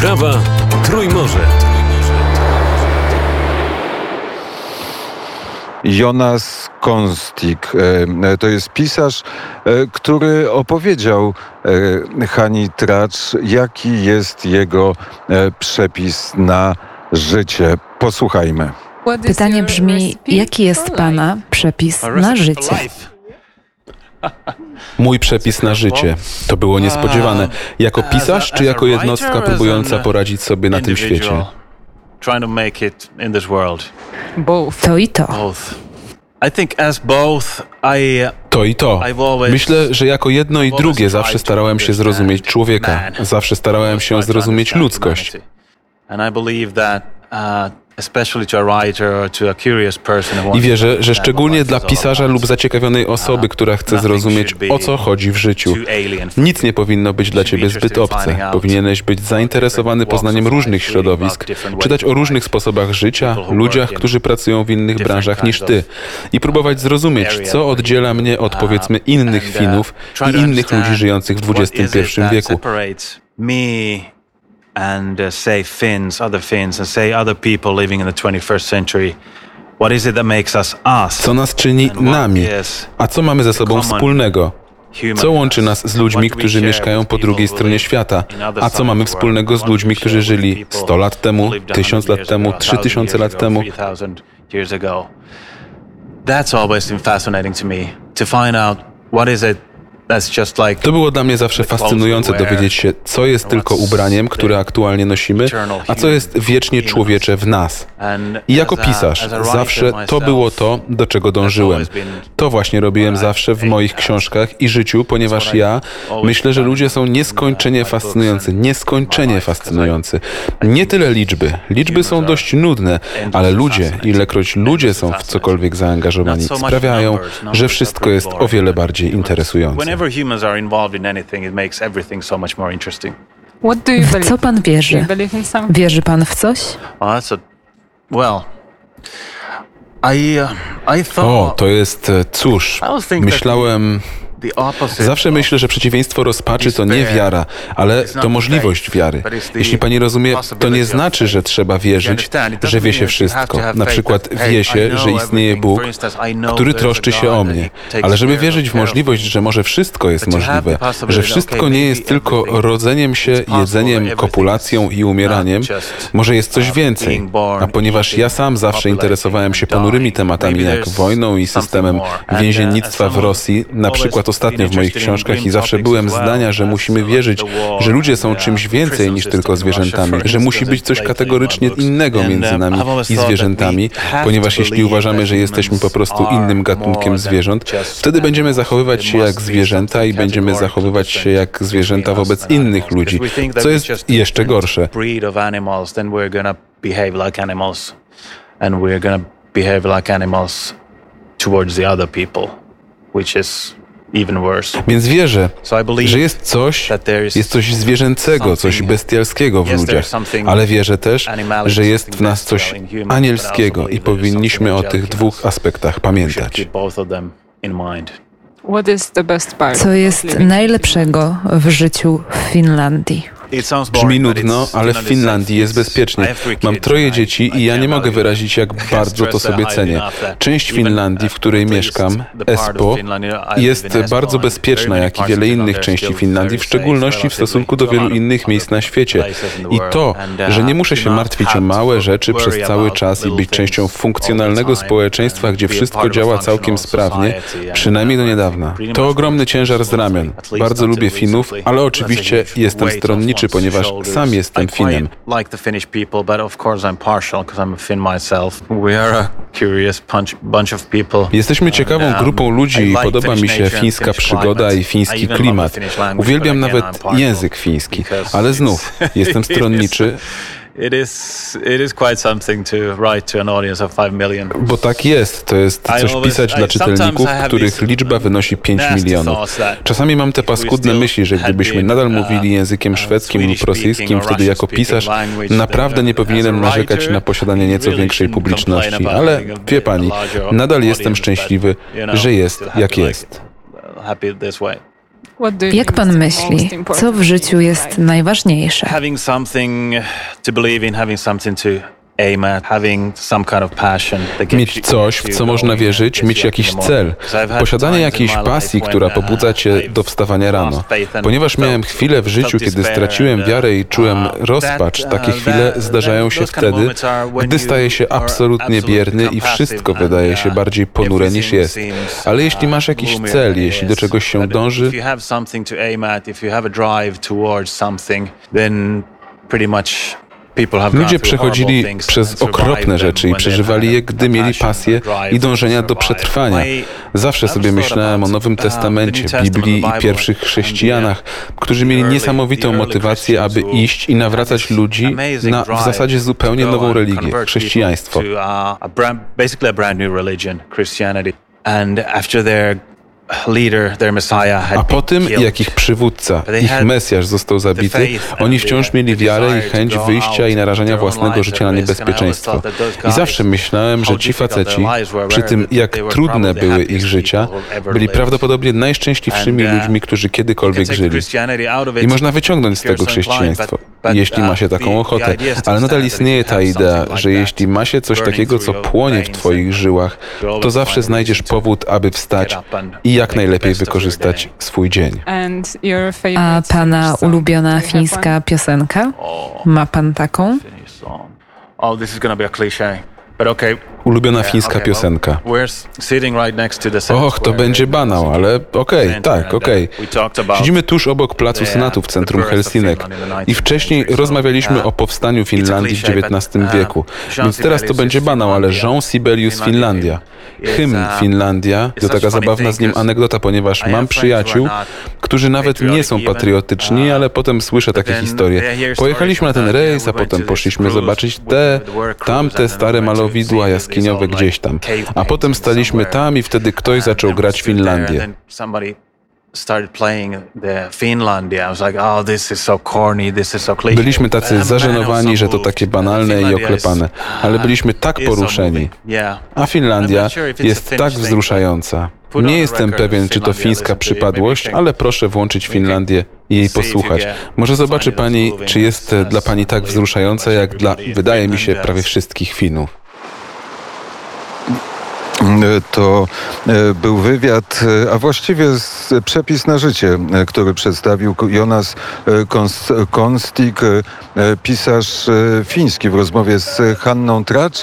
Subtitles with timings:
[0.00, 0.32] Wyprawa
[0.84, 1.38] Trójmorze.
[5.84, 7.72] Jonas Konstik.
[8.22, 9.22] E, To jest pisarz,
[9.64, 11.34] e, który opowiedział
[12.20, 14.92] e, Hani Tracz, jaki jest jego
[15.58, 16.74] przepis na
[17.12, 17.74] życie.
[17.98, 18.70] Posłuchajmy.
[19.22, 22.76] Pytanie brzmi, jaki jest Pana przepis na życie?
[24.98, 26.16] Mój przepis na życie.
[26.46, 27.48] To było niespodziewane.
[27.78, 31.30] Jako pisarz, czy jako jednostka próbująca poradzić sobie na tym świecie?
[34.84, 35.24] To i to.
[35.26, 35.74] Both.
[36.48, 38.20] I think as both, I
[38.50, 39.00] To i to.
[39.50, 43.00] Myślę, że jako jedno i drugie zawsze starałem się zrozumieć człowieka.
[43.20, 45.32] Zawsze starałem się zrozumieć ludzkość.
[50.54, 54.96] I uh, wierzę, że szczególnie dla pisarza lub zaciekawionej osoby, która chce zrozumieć, o co
[54.96, 55.74] chodzi w życiu.
[56.36, 58.50] Nic nie powinno być dla ciebie zbyt obce.
[58.52, 61.44] Powinieneś być zainteresowany poznaniem różnych środowisk,
[61.78, 65.84] czytać o różnych sposobach życia, ludziach, którzy pracują w innych branżach niż ty
[66.32, 69.94] i próbować zrozumieć, co oddziela mnie od powiedzmy innych Finów
[70.26, 72.60] i innych ludzi żyjących w XXI wieku.
[74.80, 79.14] And uh, say Finns, other Finns, and say other people living in the 21st century.
[79.78, 81.18] What is it that makes us us?
[81.18, 82.46] Co nas czyni nami,
[82.98, 84.52] a co mamy ze sobą wspólnego?
[85.16, 88.24] Co łączy nas z ludźmi, którzy mieszkają po drugiej stronie świata?
[88.60, 93.18] A co mamy wspólnego z ludźmi, którzy żyli 100 lat temu, 1000 lat temu, 3000
[93.18, 93.62] lat temu?
[96.26, 97.76] That's always been fascinating to me
[98.14, 98.78] to find out
[99.12, 99.69] what is it
[100.82, 105.46] To było dla mnie zawsze fascynujące dowiedzieć się, co jest tylko ubraniem, które aktualnie nosimy,
[105.88, 107.86] a co jest wiecznie człowiecze w nas.
[108.48, 111.86] I jako pisarz zawsze to było to, do czego dążyłem.
[112.36, 115.80] To właśnie robiłem zawsze w moich książkach i życiu, ponieważ ja
[116.22, 120.20] myślę, że ludzie są nieskończenie fascynujący, nieskończenie fascynujący.
[120.62, 121.52] Nie tyle liczby.
[121.70, 123.00] Liczby są dość nudne,
[123.32, 127.18] ale ludzie, ilekroć ludzie są w cokolwiek zaangażowani, sprawiają,
[127.52, 129.99] że wszystko jest o wiele bardziej interesujące.
[130.00, 133.14] Whenever humans are involved in anything, it makes everything so much more interesting.
[133.62, 135.06] W co Pan wierzy?
[135.70, 136.60] Wierzy Pan w coś?
[137.00, 137.38] Well, that's a
[138.10, 138.44] well.
[140.02, 140.50] I uh,
[140.96, 142.80] I O, thought to jest, e, cóż,
[143.20, 144.00] myślałem...
[144.98, 147.46] Zawsze myślę, że przeciwieństwo rozpaczy to nie wiara,
[147.76, 149.22] ale to możliwość wiary.
[149.54, 152.28] Jeśli pani rozumie, to nie znaczy, że trzeba wierzyć,
[152.62, 153.58] że wie się wszystko.
[153.74, 155.82] Na przykład wie się, że istnieje Bóg,
[156.54, 157.70] który troszczy się o mnie.
[158.02, 160.78] Ale żeby wierzyć w możliwość, że może wszystko jest możliwe,
[161.08, 165.62] że wszystko nie jest tylko rodzeniem się, jedzeniem, kopulacją i umieraniem,
[166.12, 167.28] może jest coś więcej.
[167.60, 172.00] A ponieważ ja sam zawsze interesowałem się ponurymi tematami jak wojną i systemem
[172.40, 177.04] więziennictwa w Rosji, na przykład ostatnio w moich książkach i zawsze byłem zdania, że musimy
[177.04, 177.42] wierzyć,
[177.80, 182.58] że ludzie są czymś więcej niż tylko zwierzętami, że musi być coś kategorycznie innego między
[182.58, 182.78] nami
[183.10, 183.90] i zwierzętami,
[184.24, 189.40] ponieważ jeśli uważamy, że jesteśmy po prostu innym gatunkiem zwierząt, wtedy będziemy zachowywać się jak
[189.40, 193.20] zwierzęta i będziemy zachowywać się jak zwierzęta wobec innych ludzi,
[193.62, 194.88] co jest jeszcze gorsze.
[198.60, 200.74] and we're gonna behave like animals
[201.38, 202.46] towards the other people,
[203.12, 203.74] which is.
[204.88, 208.82] Więc wierzę, So I believe że jest coś, that there is jest coś zwierzęcego, coś
[208.82, 210.04] bestialskiego w ludziach,
[210.46, 211.28] ale wierzę też,
[211.66, 212.74] że jest w nas coś
[213.08, 216.52] anielskiego i powinniśmy o tych dwóch aspektach we should pamiętać.
[216.52, 217.30] keep both of them
[217.62, 218.12] in mind.
[219.74, 223.39] Co jest najlepszego w życiu w Finlandii?
[223.92, 226.34] Brzmi nudno, ale w Finlandii jest bezpiecznie.
[226.62, 230.00] Mam troje dzieci i ja nie mogę wyrazić, jak bardzo to sobie cenię.
[230.38, 232.96] Część Finlandii, w której mieszkam, Espoo,
[233.56, 238.08] jest bardzo bezpieczna, jak i wiele innych części Finlandii, w szczególności w stosunku do wielu
[238.08, 239.24] innych miejsc na świecie.
[239.70, 240.14] I to,
[240.48, 244.76] że nie muszę się martwić o małe rzeczy przez cały czas i być częścią funkcjonalnego
[244.76, 248.74] społeczeństwa, gdzie wszystko działa całkiem sprawnie, przynajmniej do niedawna.
[248.94, 250.32] To ogromny ciężar z ramion.
[250.58, 255.08] Bardzo lubię Finów, ale oczywiście jestem stronniczy, ponieważ sam jestem Finem.
[255.38, 258.62] like the Finnish people, but of course I'm partial because I'm a Finn myself.
[258.70, 261.28] We are a curious bunch, bunch of people.
[261.32, 265.76] Jesteśmy ciekawą um, grupą ludzi I podoba mi się fińska przygoda i fiński klimat.
[266.16, 266.84] Uwielbiam nawet
[267.16, 270.16] język fiński, ale znów jestem stronniczy,
[270.80, 274.48] It is, it is quite something to write to an audience of 5 million.
[274.60, 275.46] bo tak jest.
[275.46, 279.58] To jest coś pisać dla czytelników, których liczba wynosi 5 milionów.
[279.84, 284.66] Czasami mam te paskudne myśli, że gdybyśmy nadal mówili językiem szwedzkim lub rosyjskim, wtedy jako
[284.66, 285.08] pisarz
[285.50, 289.06] naprawdę nie powinienem narzekać na posiadanie nieco większej publiczności.
[289.06, 290.10] Ale wie pani,
[290.52, 291.76] nadal jestem szczęśliwy,
[292.12, 293.40] że jest jak jest.
[294.04, 294.89] Happy this way.
[295.72, 298.86] Jak pan myśli, co w życiu jest najważniejsze?
[304.52, 307.14] Mieć coś, w co można wierzyć, mieć jakiś cel,
[307.58, 310.84] posiadanie jakiejś pasji, która uh, pobudza cię do wstawania rano.
[311.22, 315.38] Ponieważ miałem chwilę w życiu, kiedy straciłem and, wiarę i czułem uh, rozpacz, takie uh,
[315.38, 316.94] chwile zdarzają się wtedy,
[317.42, 321.78] gdy staje się absolutnie bierny i wszystko wydaje się uh, bardziej ponure niż jest.
[322.24, 324.90] Ale jeśli uh, masz jakiś cel, jeśli do czegoś się dąży,
[329.48, 330.16] pretty much
[330.92, 335.00] Ludzie przechodzili przez okropne rzeczy i przeżywali je, gdy mieli pasję
[335.32, 336.64] i dążenia do przetrwania.
[337.14, 341.22] Zawsze sobie myślałem o Nowym the Testamencie, Biblii i pierwszych chrześcijanach,
[341.56, 345.16] którzy mieli niesamowitą motywację, aby iść i nawracać ludzi
[345.50, 348.20] na w zasadzie zupełnie nową religię, chrześcijaństwo.
[348.20, 348.78] uh.
[351.64, 352.89] And after their
[354.76, 359.70] A po tym, jak ich przywódca, ich Mesjasz został zabity, oni wciąż mieli wiarę i
[359.70, 362.62] chęć wyjścia i narażenia własnego życia na niebezpieczeństwo.
[363.08, 364.86] I zawsze myślałem, że ci faceci,
[365.28, 367.48] przy tym jak trudne były ich życia,
[367.92, 371.20] byli prawdopodobnie najszczęśliwszymi uh, ludźmi, którzy kiedykolwiek żyli.
[372.02, 373.78] I można wyciągnąć z tego chrześcijaństwo,
[374.12, 375.36] jeśli ma się taką the- ochotę.
[375.66, 379.72] Ale nadal istnieje ta idea, że jeśli ma się coś takiego, co płonie w twoich
[379.72, 380.18] żyłach,
[380.62, 382.58] to zawsze znajdziesz powód, aby wstać
[383.04, 385.20] i jak najlepiej wykorzystać swój dzień.
[386.36, 389.12] A pana ulubiona fińska piosenka?
[389.64, 390.58] Ma pan taką?
[391.78, 392.98] Oh, this is gonna be a cliché.
[393.38, 393.76] But okay.
[394.10, 395.40] Ulubiona fińska okay, piosenka.
[397.14, 399.88] Och, to będzie banał, ale okej, Center, tak, uh, okej.
[400.38, 403.04] about Siedzimy tuż obok Placu the- Senatu w centrum Helsinek
[403.46, 407.04] i 19th wcześniej rozmawialiśmy uh, o powstaniu Finlandii w XIX uh, wieku,
[407.42, 408.68] więc teraz to będzie banał, ale.
[408.82, 410.20] Jean Sibelius Finlandia
[410.64, 414.68] Hymn uh, Finlandia to taka zabawna z nim anegdota, ponieważ mam przyjaciół,
[415.20, 418.62] którzy nawet nie są patriotyczni, uh, ale potem słyszę takie historie.
[418.96, 421.80] Pojechaliśmy na ten rejs, a potem poszliśmy zobaczyć te,
[422.24, 424.80] tamte stare malowidła see gdzieś tam.
[425.14, 428.28] A potem staliśmy tam i wtedy ktoś zaczął grać Finlandię.
[433.96, 434.02] oh.
[434.02, 437.08] Byliśmy tacy zażenowani, że to takie banalne i oklepane,
[437.42, 438.88] ale byliśmy tak poruszeni.
[439.54, 442.10] A Finlandia jest tak wzruszająca.
[442.42, 447.26] Nie jestem pewien, czy to fińska przypadłość, ale proszę włączyć Finlandię i jej posłuchać.
[447.56, 451.74] Może zobaczy pani, czy jest e, dla pani tak wzruszająca, jak dla, wydaje mi się,
[451.74, 453.00] prawie wszystkich Finów.
[455.90, 456.28] To
[456.66, 458.66] e, był wywiad, e, a właściwie
[459.24, 461.94] przepis na życie, e, który przedstawił Jonas
[462.48, 463.80] Kons- Konstik,
[464.62, 465.30] pisarz
[465.64, 467.78] fiński w rozmowie z Hanną Tracz.